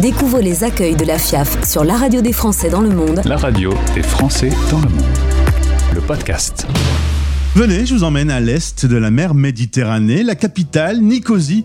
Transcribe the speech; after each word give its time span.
Découvre 0.00 0.40
les 0.40 0.64
accueils 0.64 0.96
de 0.96 1.04
la 1.04 1.18
FIAF 1.18 1.62
sur 1.68 1.84
la 1.84 1.94
radio 1.94 2.22
des 2.22 2.32
Français 2.32 2.70
dans 2.70 2.80
le 2.80 2.88
monde. 2.88 3.20
La 3.26 3.36
radio 3.36 3.74
des 3.94 4.02
Français 4.02 4.48
dans 4.70 4.80
le 4.80 4.88
monde. 4.88 5.18
Le 5.94 6.00
podcast. 6.00 6.66
Venez, 7.56 7.84
je 7.84 7.94
vous 7.94 8.04
emmène 8.04 8.30
à 8.30 8.38
l'est 8.38 8.86
de 8.86 8.96
la 8.96 9.10
mer 9.10 9.34
Méditerranée, 9.34 10.22
la 10.22 10.36
capitale, 10.36 11.00
Nicosie. 11.00 11.64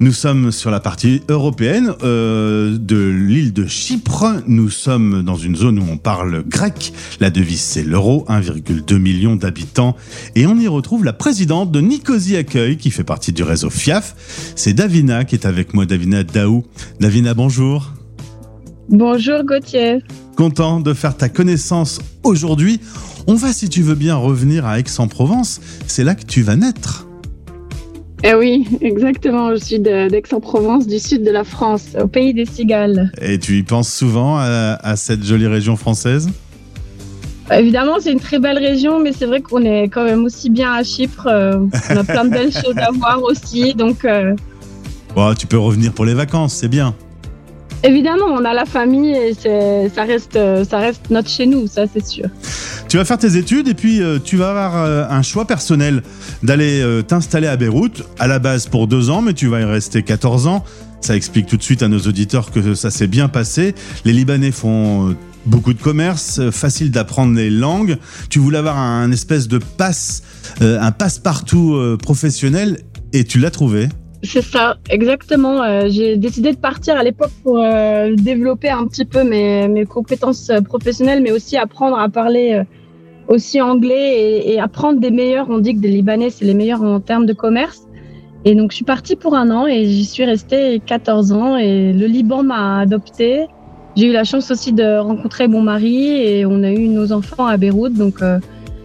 Nous 0.00 0.12
sommes 0.12 0.50
sur 0.50 0.72
la 0.72 0.80
partie 0.80 1.22
européenne 1.28 1.94
euh, 2.02 2.76
de 2.76 2.96
l'île 2.96 3.52
de 3.52 3.64
Chypre. 3.64 4.42
Nous 4.48 4.70
sommes 4.70 5.22
dans 5.22 5.36
une 5.36 5.54
zone 5.54 5.78
où 5.78 5.84
on 5.88 5.98
parle 5.98 6.42
grec. 6.42 6.92
La 7.20 7.30
devise, 7.30 7.60
c'est 7.60 7.84
l'euro, 7.84 8.26
1,2 8.28 8.98
million 8.98 9.36
d'habitants. 9.36 9.96
Et 10.34 10.46
on 10.46 10.58
y 10.58 10.66
retrouve 10.66 11.04
la 11.04 11.12
présidente 11.12 11.70
de 11.70 11.80
Nicosie 11.80 12.36
Accueil, 12.36 12.76
qui 12.76 12.90
fait 12.90 13.04
partie 13.04 13.32
du 13.32 13.44
réseau 13.44 13.70
FIAF. 13.70 14.16
C'est 14.56 14.72
Davina 14.72 15.24
qui 15.24 15.36
est 15.36 15.46
avec 15.46 15.74
moi, 15.74 15.86
Davina 15.86 16.24
Daou. 16.24 16.64
Davina, 16.98 17.34
bonjour. 17.34 17.92
Bonjour 18.90 19.44
Gauthier. 19.44 20.02
Content 20.36 20.80
de 20.80 20.94
faire 20.94 21.16
ta 21.16 21.28
connaissance 21.28 22.00
aujourd'hui. 22.24 22.80
On 23.28 23.34
va, 23.34 23.52
si 23.52 23.68
tu 23.68 23.82
veux 23.82 23.94
bien, 23.94 24.16
revenir 24.16 24.66
à 24.66 24.80
Aix-en-Provence. 24.80 25.60
C'est 25.86 26.02
là 26.02 26.16
que 26.16 26.24
tu 26.24 26.42
vas 26.42 26.56
naître. 26.56 27.06
Eh 28.24 28.34
oui, 28.34 28.66
exactement. 28.80 29.52
Je 29.52 29.60
suis 29.60 29.78
d'Aix-en-Provence, 29.78 30.88
du 30.88 30.98
sud 30.98 31.22
de 31.22 31.30
la 31.30 31.44
France, 31.44 31.94
au 32.02 32.08
pays 32.08 32.34
des 32.34 32.46
cigales. 32.46 33.12
Et 33.22 33.38
tu 33.38 33.58
y 33.58 33.62
penses 33.62 33.94
souvent 33.94 34.38
à, 34.38 34.96
cette 34.96 35.22
jolie 35.22 35.46
région 35.46 35.76
française? 35.76 36.28
Évidemment, 37.52 38.00
c'est 38.00 38.10
une 38.10 38.18
très 38.18 38.40
belle 38.40 38.58
région, 38.58 38.98
mais 38.98 39.12
c'est 39.12 39.26
vrai 39.26 39.40
qu'on 39.40 39.62
est 39.62 39.84
quand 39.84 40.04
même 40.04 40.24
aussi 40.24 40.50
bien 40.50 40.72
à 40.72 40.82
Chypre. 40.82 41.28
Euh, 41.28 41.60
on 41.90 41.96
a 41.96 42.02
plein 42.02 42.24
de 42.24 42.30
belles 42.30 42.52
choses 42.64 42.76
à 42.78 42.90
voir 42.90 43.22
aussi, 43.22 43.72
donc. 43.72 44.04
Euh, 44.04 44.34
tu 45.38 45.46
peux 45.46 45.58
revenir 45.58 45.92
pour 45.92 46.04
les 46.04 46.14
vacances, 46.14 46.54
c'est 46.54 46.68
bien. 46.68 46.92
Évidemment, 47.82 48.26
on 48.26 48.44
a 48.44 48.52
la 48.52 48.66
famille 48.66 49.14
et 49.14 49.34
ça 49.34 50.04
reste, 50.04 50.38
ça 50.68 50.78
reste 50.78 51.10
notre 51.10 51.28
chez 51.28 51.46
nous, 51.46 51.66
ça 51.66 51.84
c'est 51.92 52.06
sûr. 52.06 52.28
Tu 52.90 52.96
vas 52.96 53.04
faire 53.04 53.18
tes 53.18 53.36
études 53.36 53.68
et 53.68 53.74
puis 53.74 54.02
euh, 54.02 54.18
tu 54.18 54.36
vas 54.36 54.50
avoir 54.50 54.84
euh, 54.84 55.04
un 55.08 55.22
choix 55.22 55.44
personnel 55.44 56.02
d'aller 56.42 56.80
euh, 56.80 57.02
t'installer 57.02 57.46
à 57.46 57.56
Beyrouth, 57.56 58.02
à 58.18 58.26
la 58.26 58.40
base 58.40 58.66
pour 58.66 58.88
deux 58.88 59.10
ans, 59.10 59.22
mais 59.22 59.32
tu 59.32 59.46
vas 59.46 59.60
y 59.60 59.64
rester 59.64 60.02
14 60.02 60.48
ans. 60.48 60.64
Ça 61.00 61.14
explique 61.14 61.46
tout 61.46 61.56
de 61.56 61.62
suite 61.62 61.84
à 61.84 61.88
nos 61.88 62.00
auditeurs 62.00 62.50
que 62.50 62.74
ça 62.74 62.90
s'est 62.90 63.06
bien 63.06 63.28
passé. 63.28 63.76
Les 64.04 64.12
Libanais 64.12 64.50
font 64.50 65.14
beaucoup 65.46 65.72
de 65.72 65.80
commerce, 65.80 66.40
facile 66.50 66.90
d'apprendre 66.90 67.36
les 67.36 67.48
langues. 67.48 67.96
Tu 68.28 68.40
voulais 68.40 68.58
avoir 68.58 68.76
un 68.76 69.12
espèce 69.12 69.46
de 69.46 69.58
passe, 69.58 70.24
un 70.60 70.90
passe-partout 70.90 71.80
professionnel 72.02 72.80
et 73.12 73.22
tu 73.22 73.38
l'as 73.38 73.52
trouvé. 73.52 73.88
C'est 74.22 74.42
ça, 74.42 74.76
exactement. 74.90 75.62
Euh, 75.62 75.86
j'ai 75.88 76.16
décidé 76.16 76.52
de 76.52 76.58
partir 76.58 76.96
à 76.96 77.02
l'époque 77.02 77.30
pour 77.42 77.58
euh, 77.58 78.14
développer 78.14 78.68
un 78.68 78.86
petit 78.86 79.06
peu 79.06 79.24
mes, 79.24 79.66
mes, 79.66 79.86
compétences 79.86 80.50
euh, 80.50 80.60
professionnelles, 80.60 81.22
mais 81.22 81.32
aussi 81.32 81.56
apprendre 81.56 81.98
à 81.98 82.08
parler 82.10 82.62
aussi 83.28 83.60
anglais 83.60 84.20
et, 84.20 84.52
et, 84.52 84.60
apprendre 84.60 85.00
des 85.00 85.10
meilleurs. 85.10 85.48
On 85.48 85.58
dit 85.58 85.74
que 85.74 85.80
des 85.80 85.88
Libanais, 85.88 86.28
c'est 86.30 86.44
les 86.44 86.54
meilleurs 86.54 86.82
en 86.82 87.00
termes 87.00 87.24
de 87.24 87.32
commerce. 87.32 87.86
Et 88.44 88.54
donc, 88.54 88.72
je 88.72 88.76
suis 88.76 88.84
partie 88.84 89.16
pour 89.16 89.34
un 89.34 89.50
an 89.50 89.66
et 89.66 89.86
j'y 89.86 90.04
suis 90.04 90.24
restée 90.24 90.80
14 90.84 91.32
ans 91.32 91.56
et 91.56 91.92
le 91.92 92.06
Liban 92.06 92.42
m'a 92.42 92.80
adoptée. 92.80 93.46
J'ai 93.96 94.06
eu 94.06 94.12
la 94.12 94.24
chance 94.24 94.50
aussi 94.50 94.72
de 94.72 94.98
rencontrer 94.98 95.48
mon 95.48 95.62
mari 95.62 96.08
et 96.08 96.46
on 96.46 96.62
a 96.62 96.70
eu 96.70 96.88
nos 96.88 97.12
enfants 97.12 97.46
à 97.46 97.56
Beyrouth. 97.56 97.94
Donc, 97.94 98.22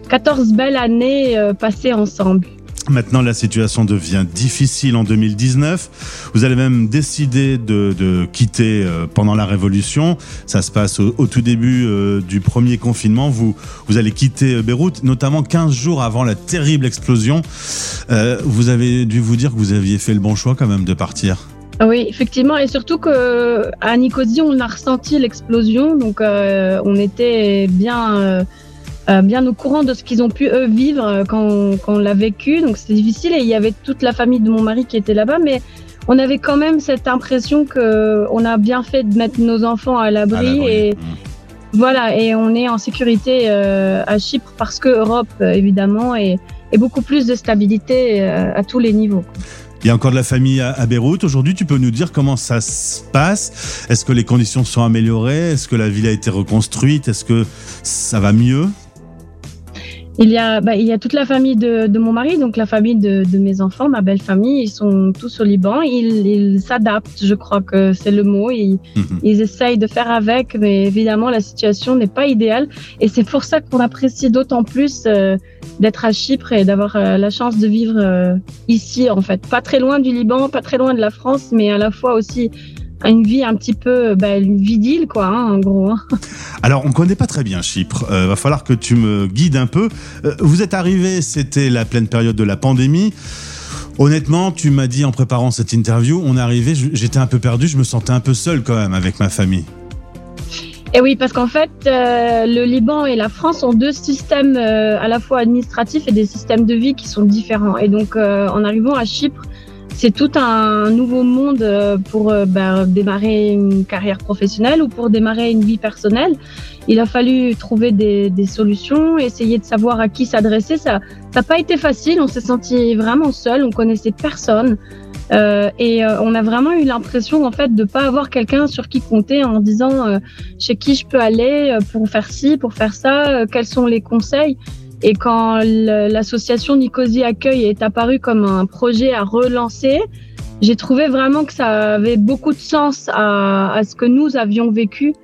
14 0.08 0.52
belles 0.52 0.76
années 0.76 1.36
passées 1.58 1.92
ensemble. 1.92 2.46
Maintenant, 2.88 3.20
la 3.20 3.34
situation 3.34 3.84
devient 3.84 4.24
difficile 4.32 4.94
en 4.94 5.02
2019. 5.02 6.30
Vous 6.34 6.44
allez 6.44 6.54
même 6.54 6.88
décider 6.88 7.58
de, 7.58 8.26
quitter 8.32 8.84
euh, 8.84 9.06
pendant 9.12 9.34
la 9.34 9.44
Révolution. 9.44 10.16
Ça 10.46 10.62
se 10.62 10.70
passe 10.70 11.00
au, 11.00 11.26
tout 11.26 11.40
début 11.40 11.84
euh, 11.84 12.20
du 12.20 12.40
premier 12.40 12.78
confinement. 12.78 13.28
Vous, 13.28 13.56
vous 13.88 13.98
allez 13.98 14.12
quitter 14.12 14.54
euh, 14.54 14.62
Beyrouth, 14.62 15.02
notamment 15.02 15.42
15 15.42 15.72
jours 15.72 16.02
avant 16.02 16.22
la 16.22 16.36
terrible 16.36 16.86
explosion. 16.86 17.42
vous 18.44 18.68
avez 18.68 19.04
dû 19.04 19.20
vous 19.20 19.36
dire 19.36 19.50
que 19.50 19.56
vous 19.56 19.72
aviez 19.72 19.98
fait 19.98 20.14
le 20.14 20.20
bon 20.20 20.36
choix 20.36 20.54
quand 20.54 20.68
même 20.68 20.84
de 20.84 20.94
partir. 20.94 21.48
Oui, 21.84 22.06
effectivement, 22.08 22.56
et 22.56 22.68
surtout 22.68 22.98
que 22.98 23.70
à 23.80 23.96
Nicosie, 23.96 24.40
on 24.40 24.58
a 24.60 24.66
ressenti 24.66 25.18
l'explosion, 25.18 25.96
donc 25.96 26.20
on 26.20 26.94
était 26.96 27.66
bien 27.68 28.46
euh, 29.08 29.22
bien 29.22 29.46
au 29.46 29.52
courant 29.52 29.84
de 29.84 29.94
ce 29.94 30.02
qu'ils 30.02 30.22
ont 30.22 30.30
pu 30.30 30.48
eux 30.48 30.66
vivre 30.66 31.04
euh, 31.04 31.24
quand, 31.24 31.76
on 31.86 31.98
l'a 31.98 32.14
vécu. 32.14 32.60
Donc 32.60 32.76
c'était 32.76 32.94
difficile 32.94 33.32
et 33.34 33.38
il 33.38 33.46
y 33.46 33.54
avait 33.54 33.72
toute 33.84 34.02
la 34.02 34.12
famille 34.12 34.40
de 34.40 34.50
mon 34.50 34.62
mari 34.62 34.84
qui 34.84 34.96
était 34.96 35.14
là-bas, 35.14 35.38
mais 35.42 35.62
on 36.08 36.18
avait 36.18 36.38
quand 36.38 36.56
même 36.56 36.80
cette 36.80 37.06
impression 37.06 37.64
que 37.64 38.26
on 38.30 38.44
a 38.44 38.56
bien 38.56 38.82
fait 38.82 39.04
de 39.04 39.16
mettre 39.16 39.40
nos 39.40 39.64
enfants 39.64 39.98
à 39.98 40.10
l'abri 40.10 40.60
et 40.68 40.94
mmh. 40.94 40.98
voilà 41.72 42.16
et 42.16 42.34
on 42.34 42.54
est 42.54 42.68
en 42.68 42.78
sécurité 42.78 43.42
euh, 43.44 44.04
à 44.06 44.18
Chypre 44.18 44.52
parce 44.56 44.78
que 44.78 44.88
Europe 44.88 45.28
évidemment 45.40 46.14
et, 46.14 46.38
et 46.72 46.78
beaucoup 46.78 47.02
plus 47.02 47.26
de 47.26 47.34
stabilité 47.34 48.22
à 48.22 48.62
tous 48.62 48.78
les 48.78 48.92
niveaux. 48.92 49.24
Il 49.82 49.88
y 49.88 49.90
a 49.90 49.94
encore 49.94 50.10
de 50.10 50.16
la 50.16 50.24
famille 50.24 50.60
à, 50.60 50.72
à 50.72 50.86
Beyrouth. 50.86 51.22
Aujourd'hui, 51.22 51.54
tu 51.54 51.64
peux 51.64 51.78
nous 51.78 51.92
dire 51.92 52.10
comment 52.10 52.36
ça 52.36 52.60
se 52.60 53.02
passe? 53.12 53.86
Est-ce 53.88 54.04
que 54.04 54.12
les 54.12 54.24
conditions 54.24 54.64
sont 54.64 54.82
améliorées? 54.82 55.52
Est-ce 55.52 55.68
que 55.68 55.76
la 55.76 55.88
ville 55.88 56.06
a 56.06 56.10
été 56.10 56.30
reconstruite? 56.30 57.08
Est-ce 57.08 57.24
que 57.24 57.44
ça 57.82 58.18
va 58.18 58.32
mieux? 58.32 58.66
Il 60.18 60.30
y 60.30 60.38
a, 60.38 60.60
bah, 60.60 60.76
il 60.76 60.86
y 60.86 60.92
a 60.92 60.98
toute 60.98 61.12
la 61.12 61.26
famille 61.26 61.56
de, 61.56 61.86
de 61.86 61.98
mon 61.98 62.12
mari, 62.12 62.38
donc 62.38 62.56
la 62.56 62.64
famille 62.64 62.96
de, 62.96 63.24
de, 63.30 63.38
mes 63.38 63.60
enfants, 63.60 63.88
ma 63.88 64.00
belle 64.00 64.20
famille. 64.20 64.62
Ils 64.62 64.70
sont 64.70 65.12
tous 65.12 65.40
au 65.40 65.44
Liban. 65.44 65.82
Ils, 65.82 66.26
ils 66.26 66.60
s'adaptent, 66.60 67.22
je 67.22 67.34
crois 67.34 67.60
que 67.60 67.92
c'est 67.92 68.10
le 68.10 68.22
mot. 68.22 68.50
Ils, 68.50 68.78
mhm. 68.96 69.20
ils 69.22 69.42
essayent 69.42 69.78
de 69.78 69.86
faire 69.86 70.10
avec, 70.10 70.56
mais 70.58 70.84
évidemment, 70.84 71.28
la 71.28 71.40
situation 71.40 71.96
n'est 71.96 72.06
pas 72.06 72.26
idéale. 72.26 72.68
Et 73.00 73.08
c'est 73.08 73.24
pour 73.24 73.44
ça 73.44 73.60
qu'on 73.60 73.80
apprécie 73.80 74.30
d'autant 74.30 74.64
plus 74.64 75.04
euh, 75.06 75.36
d'être 75.80 76.04
à 76.06 76.12
Chypre 76.12 76.52
et 76.52 76.64
d'avoir 76.64 76.96
euh, 76.96 77.18
la 77.18 77.30
chance 77.30 77.58
de 77.58 77.66
vivre 77.66 77.98
euh, 77.98 78.36
ici, 78.68 79.10
en 79.10 79.20
fait. 79.20 79.46
Pas 79.46 79.60
très 79.60 79.80
loin 79.80 79.98
du 79.98 80.12
Liban, 80.12 80.48
pas 80.48 80.62
très 80.62 80.78
loin 80.78 80.94
de 80.94 81.00
la 81.00 81.10
France, 81.10 81.50
mais 81.52 81.70
à 81.70 81.78
la 81.78 81.90
fois 81.90 82.14
aussi 82.14 82.50
une 83.04 83.24
vie 83.24 83.44
un 83.44 83.54
petit 83.54 83.74
peu 83.74 84.14
bah, 84.14 84.36
une 84.36 84.58
vie 84.58 84.78
d'île, 84.78 85.06
quoi, 85.06 85.26
hein, 85.26 85.52
en 85.52 85.58
gros. 85.58 85.90
Hein. 85.90 86.00
Alors, 86.62 86.84
on 86.84 86.92
connaît 86.92 87.14
pas 87.14 87.26
très 87.26 87.44
bien 87.44 87.62
Chypre. 87.62 88.06
Euh, 88.10 88.26
va 88.26 88.36
falloir 88.36 88.64
que 88.64 88.72
tu 88.72 88.96
me 88.96 89.26
guides 89.26 89.56
un 89.56 89.66
peu. 89.66 89.88
Euh, 90.24 90.34
vous 90.40 90.62
êtes 90.62 90.74
arrivé, 90.74 91.20
c'était 91.20 91.70
la 91.70 91.84
pleine 91.84 92.08
période 92.08 92.36
de 92.36 92.44
la 92.44 92.56
pandémie. 92.56 93.12
Honnêtement, 93.98 94.52
tu 94.52 94.70
m'as 94.70 94.86
dit 94.86 95.04
en 95.04 95.12
préparant 95.12 95.50
cette 95.50 95.72
interview, 95.72 96.22
on 96.24 96.36
est 96.36 96.40
arrivé, 96.40 96.74
j'étais 96.74 97.18
un 97.18 97.26
peu 97.26 97.38
perdu, 97.38 97.66
je 97.66 97.78
me 97.78 97.84
sentais 97.84 98.12
un 98.12 98.20
peu 98.20 98.34
seul 98.34 98.62
quand 98.62 98.76
même 98.76 98.92
avec 98.92 99.20
ma 99.20 99.30
famille. 99.30 99.64
Et 100.92 101.00
oui, 101.00 101.16
parce 101.16 101.32
qu'en 101.32 101.46
fait, 101.46 101.70
euh, 101.86 102.46
le 102.46 102.64
Liban 102.64 103.06
et 103.06 103.16
la 103.16 103.28
France 103.28 103.62
ont 103.62 103.72
deux 103.72 103.92
systèmes 103.92 104.56
à 104.56 105.08
la 105.08 105.18
fois 105.18 105.40
administratifs 105.40 106.06
et 106.06 106.12
des 106.12 106.26
systèmes 106.26 106.66
de 106.66 106.74
vie 106.74 106.94
qui 106.94 107.08
sont 107.08 107.22
différents. 107.22 107.76
Et 107.78 107.88
donc, 107.88 108.16
en 108.16 108.64
arrivant 108.64 108.94
à 108.94 109.04
Chypre, 109.04 109.42
c'est 109.96 110.10
tout 110.10 110.30
un 110.34 110.90
nouveau 110.90 111.22
monde 111.22 111.62
euh, 111.62 111.96
pour 111.96 112.30
euh, 112.30 112.44
ben, 112.44 112.84
démarrer 112.86 113.52
une 113.52 113.86
carrière 113.86 114.18
professionnelle 114.18 114.82
ou 114.82 114.88
pour 114.88 115.08
démarrer 115.08 115.50
une 115.50 115.64
vie 115.64 115.78
personnelle. 115.78 116.34
Il 116.86 117.00
a 117.00 117.06
fallu 117.06 117.56
trouver 117.56 117.92
des, 117.92 118.28
des 118.28 118.44
solutions, 118.44 119.16
essayer 119.16 119.58
de 119.58 119.64
savoir 119.64 119.98
à 119.98 120.08
qui 120.08 120.26
s'adresser. 120.26 120.76
Ça 120.76 121.00
n'a 121.34 121.42
pas 121.42 121.58
été 121.58 121.78
facile. 121.78 122.20
On 122.20 122.26
s'est 122.26 122.42
senti 122.42 122.94
vraiment 122.94 123.32
seul. 123.32 123.64
On 123.64 123.70
connaissait 123.70 124.12
personne. 124.12 124.76
Euh, 125.32 125.70
et 125.78 126.04
euh, 126.04 126.20
on 126.20 126.34
a 126.34 126.42
vraiment 126.42 126.72
eu 126.72 126.84
l'impression 126.84 127.46
en 127.46 127.50
fait 127.50 127.74
de 127.74 127.82
pas 127.82 128.06
avoir 128.06 128.28
quelqu'un 128.28 128.66
sur 128.66 128.88
qui 128.88 129.00
compter 129.00 129.42
en 129.44 129.60
disant 129.60 130.20
chez 130.58 130.76
qui 130.76 130.94
je 130.94 131.06
peux 131.06 131.18
aller 131.18 131.76
pour 131.90 132.06
faire 132.08 132.30
ci, 132.30 132.58
pour 132.58 132.74
faire 132.74 132.92
ça, 132.92 133.46
quels 133.50 133.66
sont 133.66 133.86
les 133.86 134.02
conseils. 134.02 134.58
Et 135.02 135.14
quand 135.14 135.60
l'association 135.62 136.76
Nicosie 136.76 137.22
Accueil 137.22 137.64
est 137.64 137.82
apparue 137.82 138.18
comme 138.18 138.44
un 138.44 138.66
projet 138.66 139.12
à 139.12 139.22
relancer, 139.22 140.00
j'ai 140.62 140.76
trouvé 140.76 141.08
vraiment 141.08 141.44
que 141.44 141.52
ça 141.52 141.94
avait 141.94 142.16
beaucoup 142.16 142.52
de 142.52 142.58
sens 142.58 143.10
à, 143.12 143.72
à 143.74 143.84
ce 143.84 143.94
que 143.94 144.06
nous 144.06 144.36
avions 144.36 144.70
vécu. 144.70 145.14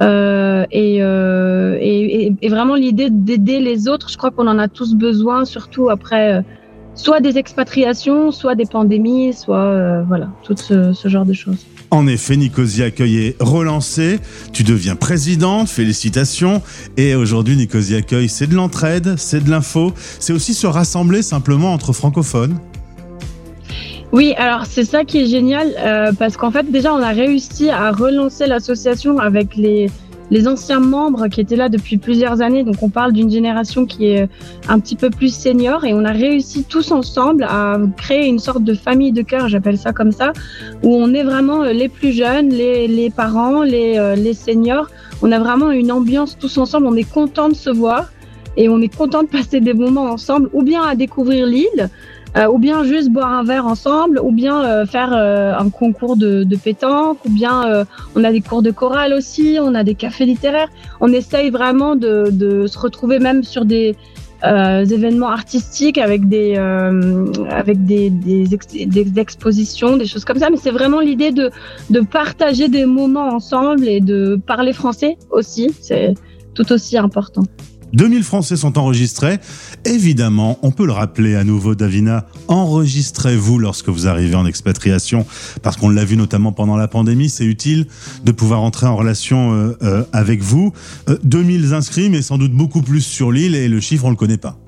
Euh, 0.00 0.64
et, 0.70 0.98
euh, 1.02 1.76
et, 1.80 2.48
vraiment 2.48 2.74
l'idée 2.74 3.10
d'aider 3.10 3.60
les 3.60 3.88
autres, 3.88 4.08
je 4.08 4.16
crois 4.16 4.30
qu'on 4.30 4.48
en 4.48 4.58
a 4.58 4.66
tous 4.66 4.94
besoin, 4.94 5.44
surtout 5.44 5.90
après 5.90 6.38
euh, 6.38 6.42
soit 6.94 7.20
des 7.20 7.38
expatriations, 7.38 8.30
soit 8.30 8.54
des 8.54 8.64
pandémies, 8.64 9.32
soit 9.34 9.58
euh, 9.58 10.02
voilà, 10.02 10.30
tout 10.42 10.56
ce, 10.56 10.92
ce 10.92 11.08
genre 11.08 11.26
de 11.26 11.34
choses. 11.34 11.66
En 11.92 12.06
effet, 12.06 12.38
Nicosie 12.38 12.82
Accueil 12.82 13.18
est 13.18 13.36
relancé. 13.38 14.18
Tu 14.54 14.62
deviens 14.62 14.96
présidente, 14.96 15.68
félicitations. 15.68 16.62
Et 16.96 17.14
aujourd'hui, 17.14 17.54
Nicosie 17.54 17.96
Accueil, 17.96 18.30
c'est 18.30 18.46
de 18.46 18.54
l'entraide, 18.54 19.16
c'est 19.18 19.44
de 19.44 19.50
l'info, 19.50 19.92
c'est 20.18 20.32
aussi 20.32 20.54
se 20.54 20.66
rassembler 20.66 21.20
simplement 21.20 21.74
entre 21.74 21.92
francophones. 21.92 22.58
Oui, 24.10 24.32
alors 24.38 24.64
c'est 24.64 24.86
ça 24.86 25.04
qui 25.04 25.18
est 25.18 25.26
génial 25.26 25.74
euh, 25.78 26.12
parce 26.18 26.38
qu'en 26.38 26.50
fait 26.50 26.70
déjà 26.70 26.92
on 26.94 27.02
a 27.02 27.12
réussi 27.12 27.70
à 27.70 27.92
relancer 27.92 28.46
l'association 28.46 29.18
avec 29.18 29.56
les, 29.56 29.90
les 30.32 30.48
anciens 30.48 30.80
membres 30.80 31.28
qui 31.28 31.42
étaient 31.42 31.56
là 31.56 31.68
depuis 31.68 31.98
plusieurs 31.98 32.40
années. 32.40 32.64
Donc 32.64 32.82
on 32.82 32.88
parle 32.88 33.12
d'une 33.12 33.30
génération 33.30 33.84
qui 33.84 34.06
est 34.06 34.28
un 34.66 34.80
petit 34.80 34.96
peu 34.96 35.10
plus 35.10 35.32
senior 35.32 35.84
et 35.84 35.92
on 35.92 36.06
a 36.06 36.10
réussi 36.10 36.64
tous 36.64 36.90
ensemble 36.90 37.44
à 37.44 37.78
créer 37.98 38.26
une 38.26 38.38
sorte 38.38 38.64
de 38.64 38.72
famille 38.72 39.12
de 39.12 39.20
cœur, 39.20 39.48
j'appelle 39.48 39.76
ça 39.76 39.92
comme 39.92 40.10
ça, 40.10 40.32
où 40.82 40.94
on 40.94 41.12
est 41.12 41.22
vraiment 41.22 41.64
les 41.64 41.90
plus 41.90 42.12
jeunes, 42.12 42.48
les, 42.48 43.12
parents, 43.14 43.62
les, 43.62 44.14
les 44.16 44.32
seniors. 44.32 44.88
On 45.20 45.30
a 45.32 45.38
vraiment 45.38 45.70
une 45.70 45.92
ambiance 45.92 46.38
tous 46.38 46.56
ensemble, 46.56 46.86
on 46.86 46.96
est 46.96 47.10
content 47.10 47.50
de 47.50 47.54
se 47.54 47.68
voir 47.68 48.10
et 48.56 48.70
on 48.70 48.80
est 48.80 48.94
content 48.94 49.22
de 49.22 49.28
passer 49.28 49.60
des 49.60 49.74
moments 49.74 50.10
ensemble, 50.10 50.48
ou 50.54 50.62
bien 50.62 50.82
à 50.82 50.94
découvrir 50.94 51.46
l'île, 51.46 51.90
euh, 52.36 52.46
ou 52.46 52.58
bien 52.58 52.82
juste 52.84 53.10
boire 53.10 53.30
un 53.30 53.44
verre 53.44 53.66
ensemble, 53.66 54.18
ou 54.22 54.32
bien 54.32 54.64
euh, 54.64 54.86
faire 54.86 55.12
euh, 55.12 55.52
un 55.54 55.68
concours 55.68 56.16
de, 56.16 56.44
de, 56.44 56.56
pétanque, 56.56 57.18
ou 57.26 57.30
bien 57.30 57.84
on 58.14 58.24
a 58.24 58.32
des 58.32 58.40
cours 58.40 58.62
de 58.62 58.70
chorale 58.70 59.12
aussi, 59.12 59.58
on 59.60 59.74
a 59.74 59.84
des 59.84 59.94
cafés 59.94 60.24
littéraires. 60.24 60.68
On 61.00 61.12
essaye 61.12 61.50
vraiment 61.50 61.94
de, 61.94 62.30
de 62.30 62.66
se 62.66 62.78
retrouver 62.78 63.18
même 63.18 63.42
sur 63.42 63.64
des 63.64 63.96
événements 64.44 65.28
artistiques 65.28 65.98
avec 65.98 66.28
des 66.28 66.56
avec 67.48 67.84
des, 67.84 68.10
des, 68.10 68.46
des, 68.86 69.20
expositions, 69.20 69.96
des 69.96 70.06
choses 70.06 70.24
comme 70.24 70.38
ça. 70.38 70.50
Mais 70.50 70.56
c'est 70.56 70.70
vraiment 70.70 71.00
l'idée 71.00 71.32
de 71.32 71.50
de 71.90 72.00
partager 72.00 72.68
des 72.68 72.86
moments 72.86 73.28
ensemble 73.28 73.86
et 73.86 74.00
de 74.00 74.40
parler 74.46 74.72
français 74.72 75.16
aussi. 75.30 75.70
C'est 75.80 76.14
tout 76.54 76.72
aussi 76.72 76.96
important. 76.98 77.42
2000 77.92 78.22
Français 78.22 78.56
sont 78.56 78.78
enregistrés. 78.78 79.38
Évidemment, 79.84 80.58
on 80.62 80.70
peut 80.70 80.86
le 80.86 80.92
rappeler 80.92 81.34
à 81.34 81.44
nouveau, 81.44 81.74
Davina, 81.74 82.26
enregistrez-vous 82.48 83.58
lorsque 83.58 83.88
vous 83.88 84.06
arrivez 84.06 84.34
en 84.34 84.46
expatriation, 84.46 85.26
parce 85.62 85.76
qu'on 85.76 85.90
l'a 85.90 86.04
vu 86.04 86.16
notamment 86.16 86.52
pendant 86.52 86.76
la 86.76 86.88
pandémie, 86.88 87.28
c'est 87.28 87.44
utile 87.44 87.86
de 88.24 88.32
pouvoir 88.32 88.62
entrer 88.62 88.86
en 88.86 88.96
relation 88.96 89.52
euh, 89.52 89.76
euh, 89.82 90.04
avec 90.12 90.40
vous. 90.40 90.72
2000 91.22 91.64
euh, 91.64 91.76
inscrits, 91.76 92.08
mais 92.08 92.22
sans 92.22 92.38
doute 92.38 92.52
beaucoup 92.52 92.82
plus 92.82 93.02
sur 93.02 93.30
l'île, 93.32 93.54
et 93.54 93.68
le 93.68 93.80
chiffre, 93.80 94.04
on 94.04 94.08
ne 94.08 94.12
le 94.12 94.18
connaît 94.18 94.38
pas. 94.38 94.58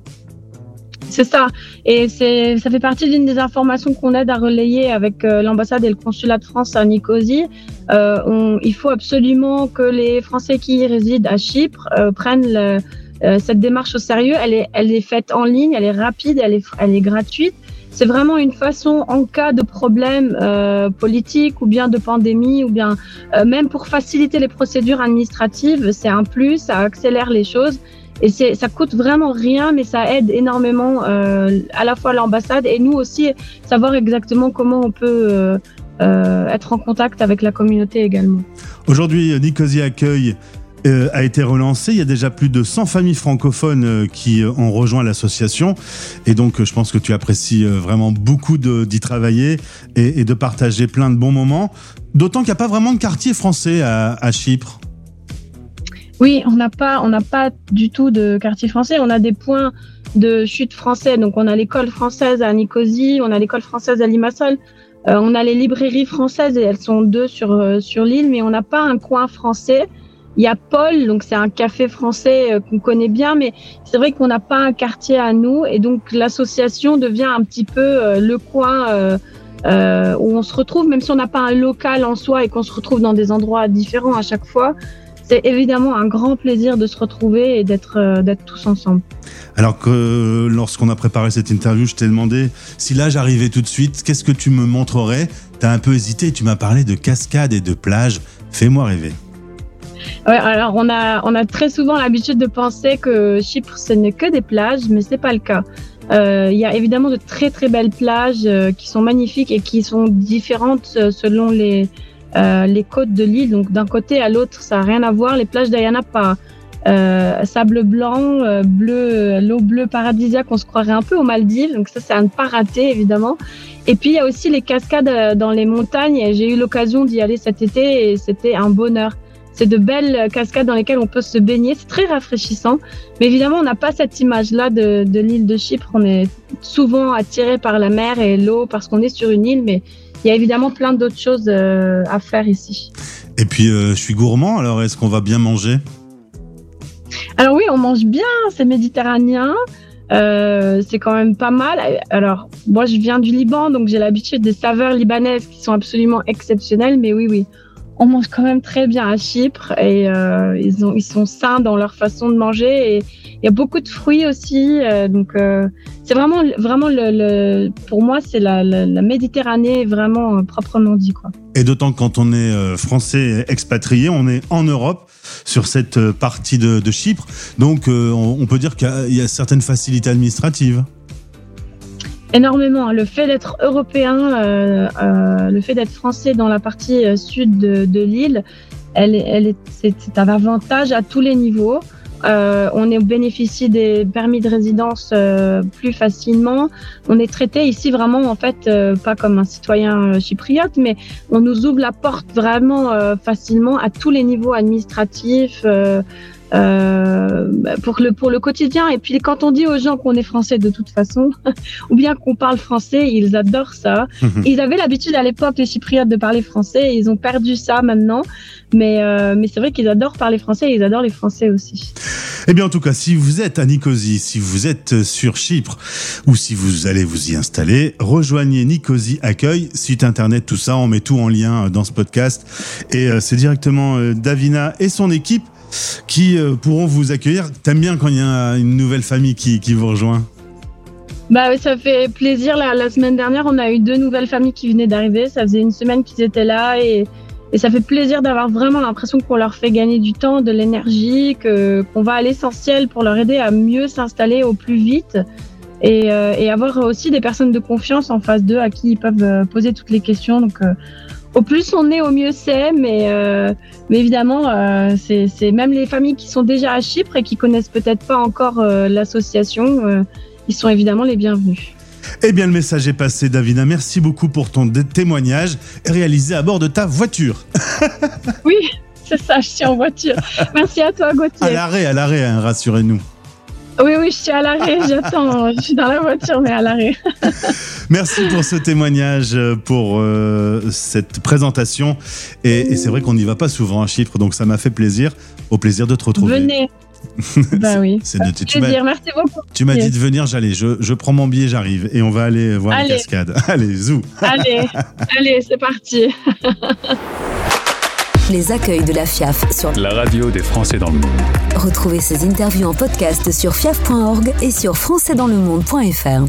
C'est 1.09 1.23
ça. 1.23 1.47
Et 1.85 2.09
ça 2.09 2.69
fait 2.69 2.79
partie 2.79 3.09
d'une 3.09 3.25
des 3.25 3.37
informations 3.37 3.93
qu'on 3.93 4.13
aide 4.15 4.29
à 4.29 4.37
relayer 4.37 4.91
avec 4.91 5.23
l'ambassade 5.23 5.85
et 5.85 5.89
le 5.89 5.95
consulat 5.95 6.39
de 6.39 6.43
France 6.43 6.75
à 6.75 6.83
Nicosie. 6.83 7.45
Euh, 7.91 8.57
il 8.63 8.73
faut 8.73 8.89
absolument 8.89 9.67
que 9.67 9.83
les 9.83 10.21
Français 10.21 10.57
qui 10.57 10.85
résident 10.85 11.29
à 11.29 11.37
Chypre 11.37 11.87
prennent 12.15 12.51
le, 12.51 12.79
euh, 13.23 13.39
cette 13.39 13.59
démarche 13.59 13.95
au 13.95 13.97
sérieux, 13.97 14.35
elle 14.41 14.53
est, 14.53 14.67
elle 14.73 14.91
est 14.91 15.01
faite 15.01 15.31
en 15.31 15.45
ligne, 15.45 15.73
elle 15.73 15.83
est 15.83 15.91
rapide, 15.91 16.39
elle 16.43 16.53
est, 16.53 16.65
elle 16.77 16.93
est 16.93 17.01
gratuite. 17.01 17.55
C'est 17.91 18.05
vraiment 18.05 18.37
une 18.37 18.51
façon, 18.51 19.05
en 19.07 19.23
cas 19.23 19.53
de 19.53 19.61
problème 19.61 20.37
euh, 20.41 20.89
politique 20.89 21.61
ou 21.61 21.65
bien 21.65 21.87
de 21.87 21.97
pandémie 21.97 22.65
ou 22.65 22.69
bien 22.69 22.97
euh, 23.33 23.45
même 23.45 23.69
pour 23.69 23.87
faciliter 23.87 24.39
les 24.39 24.49
procédures 24.49 24.99
administratives, 24.99 25.93
c'est 25.93 26.09
un 26.09 26.25
plus, 26.25 26.57
ça 26.57 26.79
accélère 26.79 27.29
les 27.29 27.45
choses. 27.45 27.79
Et 28.21 28.29
ça 28.29 28.69
coûte 28.69 28.95
vraiment 28.95 29.33
rien, 29.33 29.73
mais 29.73 29.83
ça 29.83 30.09
aide 30.15 30.29
énormément 30.29 31.01
à 31.01 31.83
la 31.83 31.95
fois 31.97 32.13
l'ambassade 32.13 32.65
et 32.65 32.79
nous 32.79 32.93
aussi 32.93 33.33
savoir 33.65 33.93
exactement 33.93 34.51
comment 34.51 34.79
on 34.85 34.91
peut 34.91 35.59
être 35.99 36.71
en 36.71 36.77
contact 36.77 37.21
avec 37.21 37.41
la 37.41 37.51
communauté 37.51 38.03
également. 38.03 38.39
Aujourd'hui, 38.87 39.37
Nicosie 39.41 39.81
accueille 39.81 40.37
euh, 40.85 41.09
a 41.13 41.23
été 41.23 41.41
relancé. 41.41 41.93
Il 41.93 41.97
y 41.97 42.01
a 42.01 42.05
déjà 42.05 42.29
plus 42.29 42.49
de 42.49 42.61
100 42.61 42.85
familles 42.85 43.15
francophones 43.15 43.85
euh, 43.85 44.05
qui 44.05 44.43
euh, 44.43 44.51
ont 44.51 44.71
rejoint 44.71 45.03
l'association. 45.03 45.73
Et 46.27 46.35
donc, 46.35 46.63
je 46.63 46.73
pense 46.73 46.91
que 46.91 46.99
tu 46.99 47.11
apprécies 47.11 47.65
vraiment 47.65 48.11
beaucoup 48.11 48.59
d'y 48.59 48.99
travailler 48.99 49.57
et, 49.95 50.23
de 50.25 50.33
partager 50.35 50.85
plein 50.85 51.09
de 51.09 51.15
bons 51.15 51.31
moments. 51.31 51.71
D'autant 52.13 52.41
qu'il 52.41 52.49
n'y 52.49 52.51
a 52.51 52.55
pas 52.55 52.67
vraiment 52.67 52.93
de 52.93 52.99
quartier 52.99 53.33
français 53.33 53.81
à, 53.81 54.31
Chypre. 54.31 54.79
Oui, 56.19 56.43
on 56.45 56.51
n'a 56.51 56.69
pas, 56.69 57.01
pas 57.31 57.49
du 57.71 57.89
tout 57.89 58.11
de 58.11 58.37
quartier 58.39 58.67
français. 58.67 58.97
On 58.99 59.09
a 59.09 59.17
des 59.17 59.33
points 59.33 59.71
de 60.15 60.45
chute 60.45 60.73
français. 60.73 61.17
Donc, 61.17 61.35
on 61.35 61.47
a 61.47 61.55
l'école 61.55 61.87
française 61.87 62.43
à 62.43 62.53
Nicosie, 62.53 63.19
on 63.23 63.31
a 63.31 63.39
l'école 63.39 63.61
française 63.61 64.01
à 64.01 64.07
Limassol. 64.07 64.57
on 65.05 65.33
a 65.33 65.43
les 65.43 65.55
librairies 65.55 66.05
françaises 66.05 66.57
et 66.57 66.61
elles 66.61 66.77
sont 66.77 67.01
deux 67.01 67.27
sur, 67.27 67.81
sur 67.81 68.05
l'île, 68.05 68.29
mais 68.29 68.43
on 68.43 68.51
n'a 68.51 68.63
pas 68.63 68.83
un 68.83 68.99
coin 68.99 69.27
français. 69.27 69.87
Il 70.37 70.43
y 70.43 70.47
a 70.47 70.55
Paul, 70.55 71.07
donc 71.07 71.23
c'est 71.23 71.35
un 71.35 71.49
café 71.49 71.87
français 71.87 72.53
euh, 72.53 72.59
qu'on 72.59 72.79
connaît 72.79 73.07
bien, 73.07 73.35
mais 73.35 73.53
c'est 73.85 73.97
vrai 73.97 74.11
qu'on 74.11 74.27
n'a 74.27 74.39
pas 74.39 74.57
un 74.57 74.73
quartier 74.73 75.17
à 75.17 75.31
nous, 75.31 75.65
et 75.65 75.79
donc 75.79 76.11
l'association 76.11 76.97
devient 76.97 77.29
un 77.37 77.43
petit 77.43 77.63
peu 77.63 77.81
euh, 77.81 78.19
le 78.19 78.37
coin 78.37 78.87
euh, 78.89 80.15
où 80.19 80.37
on 80.37 80.43
se 80.43 80.53
retrouve, 80.53 80.87
même 80.87 81.01
si 81.01 81.09
on 81.11 81.15
n'a 81.15 81.27
pas 81.27 81.39
un 81.39 81.53
local 81.53 82.03
en 82.03 82.15
soi 82.15 82.43
et 82.43 82.49
qu'on 82.49 82.63
se 82.63 82.73
retrouve 82.73 83.01
dans 83.01 83.13
des 83.13 83.31
endroits 83.31 83.67
différents 83.67 84.15
à 84.15 84.21
chaque 84.21 84.45
fois. 84.45 84.75
C'est 85.27 85.41
évidemment 85.43 85.95
un 85.95 86.05
grand 86.05 86.35
plaisir 86.35 86.77
de 86.77 86.85
se 86.85 86.95
retrouver 86.97 87.57
et 87.59 87.63
d'être 87.63 88.21
d'être 88.21 88.45
tous 88.45 88.67
ensemble. 88.67 89.01
Alors 89.55 89.79
que 89.79 90.47
lorsqu'on 90.51 90.87
a 90.89 90.95
préparé 90.95 91.31
cette 91.31 91.49
interview, 91.49 91.87
je 91.87 91.95
t'ai 91.95 92.05
demandé 92.05 92.49
si 92.77 92.93
là 92.93 93.09
j'arrivais 93.09 93.49
tout 93.49 93.63
de 93.63 93.67
suite, 93.67 94.03
qu'est-ce 94.03 94.23
que 94.23 94.31
tu 94.31 94.51
me 94.51 94.67
montrerais? 94.67 95.27
T'as 95.57 95.71
un 95.71 95.79
peu 95.79 95.95
hésité, 95.95 96.31
tu 96.31 96.43
m'as 96.43 96.57
parlé 96.57 96.83
de 96.83 96.93
cascades 96.93 97.53
et 97.53 97.61
de 97.61 97.73
plages. 97.73 98.21
Fais-moi 98.51 98.85
rêver. 98.85 99.13
Alors 100.25 100.73
on 100.75 100.89
a, 100.89 101.21
on 101.23 101.35
a 101.35 101.45
très 101.45 101.69
souvent 101.69 101.97
l'habitude 101.97 102.37
de 102.37 102.47
penser 102.47 102.97
que 102.97 103.39
Chypre, 103.41 103.77
ce 103.77 103.93
n'est 103.93 104.11
que 104.11 104.29
des 104.31 104.41
plages, 104.41 104.89
mais 104.89 105.01
c'est 105.01 105.17
pas 105.17 105.33
le 105.33 105.39
cas. 105.39 105.63
Euh, 106.11 106.49
il 106.51 106.57
y 106.57 106.65
a 106.65 106.75
évidemment 106.75 107.09
de 107.09 107.15
très 107.15 107.49
très 107.49 107.67
belles 107.67 107.89
plages 107.89 108.45
euh, 108.45 108.71
qui 108.71 108.87
sont 108.87 109.01
magnifiques 109.01 109.51
et 109.51 109.59
qui 109.59 109.81
sont 109.81 110.05
différentes 110.07 110.93
euh, 110.97 111.09
selon 111.09 111.49
les, 111.49 111.89
euh, 112.35 112.67
les 112.67 112.83
côtes 112.83 113.13
de 113.13 113.23
l'île. 113.23 113.51
Donc 113.51 113.71
d'un 113.71 113.85
côté 113.85 114.21
à 114.21 114.29
l'autre, 114.29 114.61
ça 114.61 114.77
n'a 114.77 114.83
rien 114.83 115.03
à 115.03 115.11
voir. 115.11 115.35
Les 115.35 115.45
plages 115.45 115.69
d'Ayana, 115.69 116.01
pas. 116.03 116.35
sable 117.45 117.81
blanc, 117.81 118.61
bleu, 118.63 119.39
l'eau 119.41 119.59
bleue 119.59 119.87
paradisiaque, 119.87 120.45
on 120.51 120.57
se 120.57 120.65
croirait 120.65 120.91
un 120.91 121.01
peu 121.01 121.15
aux 121.17 121.23
Maldives. 121.23 121.73
Donc 121.73 121.89
ça, 121.89 121.99
c'est 121.99 122.13
à 122.13 122.21
ne 122.21 122.27
pas 122.27 122.47
rater 122.47 122.91
évidemment. 122.91 123.37
Et 123.87 123.95
puis 123.95 124.11
il 124.11 124.13
y 124.13 124.19
a 124.19 124.25
aussi 124.25 124.49
les 124.49 124.61
cascades 124.61 125.37
dans 125.37 125.51
les 125.51 125.65
montagnes. 125.65 126.33
J'ai 126.33 126.53
eu 126.53 126.57
l'occasion 126.57 127.05
d'y 127.05 127.21
aller 127.21 127.37
cet 127.37 127.63
été 127.63 128.11
et 128.11 128.17
c'était 128.17 128.53
un 128.53 128.69
bonheur. 128.69 129.17
C'est 129.55 129.67
de 129.67 129.77
belles 129.77 130.29
cascades 130.31 130.67
dans 130.67 130.75
lesquelles 130.75 130.99
on 130.99 131.07
peut 131.07 131.21
se 131.21 131.37
baigner. 131.37 131.75
C'est 131.75 131.87
très 131.87 132.05
rafraîchissant. 132.05 132.79
Mais 133.19 133.27
évidemment, 133.27 133.57
on 133.57 133.63
n'a 133.63 133.75
pas 133.75 133.93
cette 133.93 134.19
image-là 134.19 134.69
de, 134.69 135.05
l'île 135.19 135.45
de 135.45 135.55
Chypre. 135.55 135.89
On 135.93 136.03
est 136.03 136.27
souvent 136.61 137.13
attiré 137.13 137.57
par 137.57 137.79
la 137.79 137.89
mer 137.89 138.19
et 138.19 138.35
l'eau 138.35 138.65
parce 138.65 138.89
qu'on 138.89 139.01
est 139.01 139.09
sur 139.09 139.29
une 139.29 139.45
île. 139.45 139.63
Mais 139.63 139.81
il 140.23 140.27
y 140.27 140.31
a 140.31 140.35
évidemment 140.35 140.71
plein 140.71 140.91
d'autres 140.91 141.17
choses 141.17 141.45
euh, 141.47 142.03
à 142.09 142.19
faire 142.19 142.47
ici. 142.47 142.91
Et 143.37 143.45
puis, 143.45 143.69
euh, 143.69 143.91
je 143.91 144.01
suis 144.01 144.13
gourmand. 144.13 144.57
Alors, 144.57 144.83
est-ce 144.83 144.97
qu'on 144.97 145.07
va 145.07 145.21
bien 145.21 145.39
manger? 145.39 145.77
Alors 147.37 147.55
oui, 147.55 147.63
on 147.71 147.77
mange 147.77 148.05
bien. 148.05 148.23
C'est 148.51 148.65
méditerranéen. 148.65 149.55
Euh, 150.11 150.81
c'est 150.87 150.99
quand 150.99 151.13
même 151.13 151.35
pas 151.35 151.51
mal. 151.51 151.79
Alors, 152.09 152.49
moi, 152.67 152.85
je 152.85 152.97
viens 152.97 153.19
du 153.19 153.31
Liban, 153.31 153.69
donc 153.69 153.87
j'ai 153.87 153.99
l'habitude 153.99 154.41
des 154.41 154.53
saveurs 154.53 154.93
libanaises 154.93 155.47
qui 155.47 155.61
sont 155.63 155.73
absolument 155.73 156.21
exceptionnelles. 156.27 156.99
Mais 156.99 157.13
oui, 157.13 157.27
oui, 157.29 157.45
on 157.97 158.05
mange 158.05 158.27
quand 158.27 158.43
même 158.43 158.61
très 158.61 158.87
bien 158.87 159.07
à 159.07 159.17
Chypre 159.17 159.73
et 159.77 160.09
euh, 160.09 160.59
ils, 160.59 160.85
ont, 160.85 160.93
ils 160.93 161.03
sont 161.03 161.25
sains 161.25 161.59
dans 161.59 161.75
leur 161.75 161.95
façon 161.95 162.29
de 162.29 162.35
manger 162.35 162.97
et 162.97 163.03
il 163.33 163.43
y 163.43 163.47
a 163.47 163.51
beaucoup 163.51 163.79
de 163.79 163.87
fruits 163.87 164.25
aussi. 164.25 164.79
Euh, 164.81 165.07
donc 165.07 165.29
euh, 165.35 165.67
c'est 166.03 166.13
vraiment, 166.13 166.43
vraiment 166.57 166.87
le, 166.89 167.69
pour 167.87 168.03
moi 168.03 168.19
c'est 168.25 168.39
la, 168.39 168.63
Méditerranée 169.01 169.85
vraiment 169.85 170.43
proprement 170.43 170.95
dit 170.95 171.13
quoi. 171.13 171.31
Et 171.55 171.63
d'autant 171.63 171.91
quand 171.93 172.17
on 172.17 172.33
est 172.33 172.77
français 172.77 173.45
expatrié, 173.47 174.09
on 174.09 174.27
est 174.27 174.41
en 174.49 174.63
Europe 174.63 175.09
sur 175.45 175.67
cette 175.67 176.11
partie 176.11 176.57
de, 176.57 176.91
Chypre, 176.91 177.25
donc 177.57 177.87
on, 177.87 178.45
peut 178.45 178.59
dire 178.59 178.75
qu'il 178.75 179.13
y 179.13 179.21
a 179.21 179.27
certaines 179.27 179.61
facilités 179.61 180.09
administratives 180.09 180.83
énormément. 182.35 182.91
Le 182.91 183.05
fait 183.05 183.27
d'être 183.27 183.55
européen, 183.61 184.17
euh, 184.17 184.87
euh, 185.01 185.49
le 185.49 185.61
fait 185.61 185.73
d'être 185.73 185.89
français 185.89 186.33
dans 186.33 186.49
la 186.49 186.59
partie 186.59 187.05
euh, 187.05 187.15
sud 187.15 187.57
de, 187.57 187.85
de 187.85 188.01
l'île, 188.01 188.43
elle, 188.93 189.15
elle 189.15 189.47
est, 189.47 189.55
c'est, 189.71 190.17
un 190.17 190.27
avantage 190.27 190.91
à 190.91 191.01
tous 191.01 191.21
les 191.21 191.35
niveaux. 191.35 191.79
Euh, 192.23 192.69
on 192.73 192.89
est 192.91 192.99
bénéficie 192.99 193.69
des 193.69 194.05
permis 194.05 194.39
de 194.39 194.49
résidence 194.49 195.11
euh, 195.13 195.61
plus 195.63 195.93
facilement. 195.93 196.69
On 197.07 197.19
est 197.19 197.31
traité 197.31 197.67
ici 197.67 197.91
vraiment 197.91 198.23
en 198.31 198.35
fait 198.35 198.67
euh, 198.67 198.95
pas 198.95 199.15
comme 199.15 199.37
un 199.37 199.43
citoyen 199.43 200.19
chypriote, 200.19 200.77
mais 200.77 200.95
on 201.29 201.41
nous 201.41 201.65
ouvre 201.65 201.79
la 201.79 201.91
porte 201.91 202.31
vraiment 202.33 202.91
facilement 203.21 203.77
à 203.77 203.89
tous 203.89 204.11
les 204.11 204.23
niveaux 204.23 204.53
administratifs. 204.53 205.65
Euh, 206.53 207.47
pour 207.81 207.99
le 207.99 208.11
pour 208.11 208.29
le 208.29 208.39
quotidien. 208.39 208.87
Et 208.89 208.97
puis 208.97 209.17
quand 209.17 209.43
on 209.43 209.51
dit 209.51 209.65
aux 209.65 209.79
gens 209.79 209.97
qu'on 209.97 210.13
est 210.13 210.23
français 210.23 210.59
de 210.59 210.69
toute 210.69 210.89
façon, 210.89 211.31
ou 211.89 211.95
bien 211.95 212.15
qu'on 212.15 212.35
parle 212.35 212.57
français, 212.57 213.11
ils 213.11 213.35
adorent 213.35 213.73
ça. 213.73 214.07
Mhm. 214.21 214.43
Ils 214.45 214.59
avaient 214.59 214.77
l'habitude 214.77 215.15
à 215.15 215.23
l'époque 215.23 215.55
les 215.57 215.65
Chypriotes 215.65 216.07
de 216.07 216.15
parler 216.15 216.41
français, 216.41 216.93
et 216.93 216.97
ils 216.97 217.09
ont 217.09 217.17
perdu 217.17 217.55
ça 217.55 217.81
maintenant. 217.81 218.21
Mais 218.73 219.01
euh, 219.01 219.35
mais 219.35 219.47
c'est 219.47 219.59
vrai 219.59 219.71
qu'ils 219.71 219.87
adorent 219.87 220.17
parler 220.17 220.37
français, 220.37 220.71
et 220.71 220.75
ils 220.75 220.83
adorent 220.83 221.01
les 221.01 221.09
Français 221.09 221.49
aussi. 221.49 221.93
Eh 222.47 222.53
bien 222.53 222.65
en 222.65 222.69
tout 222.69 222.79
cas, 222.79 222.93
si 222.93 223.15
vous 223.15 223.41
êtes 223.41 223.57
à 223.57 223.65
Nicosie, 223.65 224.19
si 224.19 224.37
vous 224.39 224.67
êtes 224.67 225.01
sur 225.01 225.37
Chypre, 225.37 225.77
ou 226.27 226.35
si 226.35 226.53
vous 226.53 226.85
allez 226.85 227.03
vous 227.03 227.31
y 227.31 227.35
installer, 227.35 227.95
rejoignez 227.99 228.65
Nicosie 228.65 229.17
Accueil, 229.23 229.69
site 229.73 230.03
internet, 230.03 230.45
tout 230.45 230.57
ça, 230.57 230.77
on 230.77 230.87
met 230.87 230.99
tout 230.99 231.17
en 231.19 231.29
lien 231.29 231.69
dans 231.69 231.83
ce 231.83 231.91
podcast. 231.91 232.45
Et 232.91 233.07
euh, 233.07 233.19
c'est 233.19 233.35
directement 233.35 233.97
Davina 234.13 234.73
et 234.79 234.89
son 234.89 235.09
équipe 235.09 235.43
qui 236.07 236.37
euh, 236.37 236.55
pourront 236.55 236.85
vous 236.85 237.11
accueillir. 237.11 237.51
T'aimes 237.63 237.79
bien 237.79 237.97
quand 237.97 238.07
il 238.07 238.17
y 238.17 238.21
a 238.21 238.57
une 238.57 238.77
nouvelle 238.77 239.01
famille 239.01 239.35
qui, 239.35 239.59
qui 239.59 239.73
vous 239.73 239.87
rejoint? 239.87 240.23
Bah 241.29 241.57
ça 241.57 241.75
fait 241.75 242.11
plaisir. 242.11 242.55
La, 242.55 242.89
semaine 242.89 243.15
dernière, 243.15 243.45
on 243.47 243.57
a 243.57 243.71
eu 243.71 243.79
deux 243.79 243.97
nouvelles 243.97 244.27
familles 244.27 244.53
qui 244.53 244.71
venaient 244.71 244.87
d'arriver. 244.87 245.27
Ça 245.27 245.41
faisait 245.41 245.61
une 245.61 245.71
semaine 245.71 246.03
qu'ils 246.03 246.23
étaient 246.23 246.45
là 246.45 246.79
et, 246.79 247.05
et 247.51 247.57
ça 247.57 247.71
fait 247.71 247.81
plaisir 247.81 248.21
d'avoir 248.21 248.49
vraiment 248.49 248.79
l'impression 248.79 249.17
qu'on 249.19 249.35
leur 249.35 249.55
fait 249.55 249.71
gagner 249.71 249.99
du 249.99 250.13
temps, 250.13 250.41
de 250.41 250.51
l'énergie, 250.51 251.35
que 251.39 251.83
qu'on 251.93 252.03
va 252.03 252.13
à 252.13 252.21
l'essentiel 252.21 252.87
pour 252.87 253.03
leur 253.03 253.17
aider 253.17 253.37
à 253.37 253.49
mieux 253.49 253.87
s'installer 253.87 254.43
au 254.43 254.53
plus 254.53 254.75
vite 254.75 255.17
et, 255.81 256.11
euh, 256.11 256.35
et 256.37 256.49
avoir 256.49 256.77
aussi 256.77 257.11
des 257.11 257.21
personnes 257.21 257.51
de 257.51 257.59
confiance 257.59 258.09
en 258.09 258.19
face 258.19 258.43
d'eux 258.43 258.59
à 258.59 258.69
qui 258.69 258.91
ils 258.91 258.97
peuvent 258.97 259.23
euh, 259.23 259.45
poser 259.45 259.73
toutes 259.73 259.89
les 259.89 259.99
questions. 259.99 260.47
Au 261.35 261.41
plus 261.41 261.73
on 261.73 261.91
est, 261.91 262.01
au 262.01 262.11
mieux 262.11 262.31
c'est. 262.31 262.71
Mais, 262.71 263.09
euh, 263.09 263.53
mais 263.89 263.99
évidemment, 263.99 264.49
euh, 264.49 264.95
c'est 264.97 265.51
même 265.51 265.71
les 265.71 265.85
familles 265.85 266.15
qui 266.15 266.27
sont 266.27 266.43
déjà 266.43 266.73
à 266.73 266.81
Chypre 266.81 267.17
et 267.17 267.23
qui 267.23 267.37
connaissent 267.37 267.69
peut-être 267.69 268.05
pas 268.05 268.17
encore 268.17 268.59
euh, 268.59 268.87
l'association. 268.87 270.05
ils 270.47 270.55
sont 270.55 270.69
évidemment 270.69 271.03
les 271.03 271.17
bienvenus. 271.17 271.59
Eh 272.23 272.31
bien, 272.31 272.45
le 272.45 272.53
message 272.53 272.87
est 272.87 272.93
passé, 272.93 273.29
Davina. 273.29 273.65
Merci 273.65 273.99
beaucoup 273.99 274.29
pour 274.29 274.49
ton 274.51 274.69
témoignage 274.69 275.57
réalisé 275.85 276.35
à 276.35 276.41
bord 276.41 276.59
de 276.59 276.67
ta 276.67 276.85
voiture. 276.85 277.45
Oui, 278.43 278.55
c'est 279.03 279.19
ça, 279.19 279.39
je 279.39 279.49
suis 279.49 279.65
en 279.65 279.75
voiture. 279.75 280.15
Merci 280.53 280.81
à 280.81 280.91
toi, 280.91 281.07
À 281.07 281.13
Gauthier. 281.13 281.53
l'arrêt, 281.53 281.85
à 281.85 281.93
l'arrêt, 281.93 282.23
hein, 282.23 282.39
rassurez-nous. 282.39 283.01
Oui, 283.83 283.91
oui, 283.99 284.09
je 284.11 284.15
suis 284.15 284.31
à 284.31 284.41
l'arrêt, 284.41 284.79
j'attends. 284.87 285.51
Je 285.51 285.61
suis 285.61 285.75
dans 285.75 285.87
la 285.87 285.99
voiture, 285.99 286.41
mais 286.41 286.51
à 286.51 286.61
l'arrêt. 286.61 286.95
Merci 287.89 288.27
pour 288.29 288.43
ce 288.43 288.55
témoignage, 288.55 289.31
euh, 289.35 289.55
pour 289.55 289.99
euh, 289.99 290.61
cette 290.71 291.19
présentation. 291.19 291.97
Et, 292.43 292.71
et 292.71 292.75
c'est 292.77 292.89
vrai 292.89 293.01
qu'on 293.01 293.13
n'y 293.13 293.23
va 293.25 293.35
pas 293.35 293.49
souvent 293.49 293.81
à 293.81 293.87
Chypre, 293.87 294.17
donc 294.17 294.33
ça 294.33 294.45
m'a 294.45 294.57
fait 294.57 294.69
plaisir. 294.71 295.11
Au 295.51 295.57
plaisir 295.57 295.85
de 295.87 295.95
te 295.95 296.05
retrouver. 296.05 296.39
Venez. 296.39 296.69
bah 297.59 297.75
oui. 297.79 297.99
C'est 298.03 298.17
de- 298.19 298.31
tu 298.45 298.59
m'as- 298.59 298.81
merci 298.83 299.01
beaucoup. 299.15 299.41
tu 299.53 299.63
m'as 299.63 299.75
dit 299.75 299.91
de 299.91 299.97
venir, 299.99 300.25
j'allais. 300.25 300.53
Je, 300.53 300.77
je 300.79 300.93
prends 300.95 301.13
mon 301.13 301.27
billet, 301.27 301.47
j'arrive. 301.47 301.87
Et 301.93 302.01
on 302.01 302.09
va 302.09 302.23
aller 302.23 302.57
voir 302.57 302.75
les 302.79 302.85
Allez. 302.85 302.93
cascades. 302.95 303.35
Allez, 303.47 303.75
zou. 303.75 304.01
Allez, 304.21 304.65
allez, 305.19 305.39
c'est 305.47 305.59
parti. 305.59 306.07
Les 308.31 308.51
accueils 308.51 308.83
de 308.83 308.91
la 308.93 309.05
FIAF 309.05 309.45
sur 309.55 309.71
La 309.73 309.91
radio 309.93 310.31
des 310.31 310.41
Français 310.41 310.79
dans 310.79 310.87
le 310.89 310.93
monde. 310.97 311.21
Retrouvez 311.55 311.99
ces 312.01 312.23
interviews 312.25 312.67
en 312.67 312.73
podcast 312.73 313.31
sur 313.31 313.55
fiaf.org 313.55 314.33
et 314.41 314.49
sur 314.49 314.75
françaisdanslemonde.fr. 314.75 316.25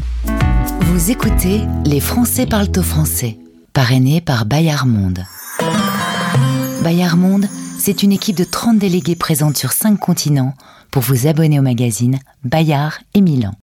Vous 0.87 1.11
écoutez 1.11 1.63
Les 1.85 1.99
Français 1.99 2.45
parlent 2.45 2.71
au 2.77 2.81
français, 2.81 3.37
parrainé 3.73 4.21
par 4.21 4.45
Bayard 4.45 4.87
Monde. 4.87 5.25
Bayard 6.81 7.17
Monde, 7.17 7.45
c'est 7.77 8.03
une 8.03 8.13
équipe 8.13 8.37
de 8.37 8.45
30 8.45 8.79
délégués 8.79 9.17
présente 9.17 9.57
sur 9.57 9.73
5 9.73 9.99
continents 9.99 10.53
pour 10.89 11.01
vous 11.01 11.27
abonner 11.27 11.59
au 11.59 11.61
magazine 11.61 12.19
Bayard 12.45 12.99
et 13.13 13.19
Milan. 13.19 13.51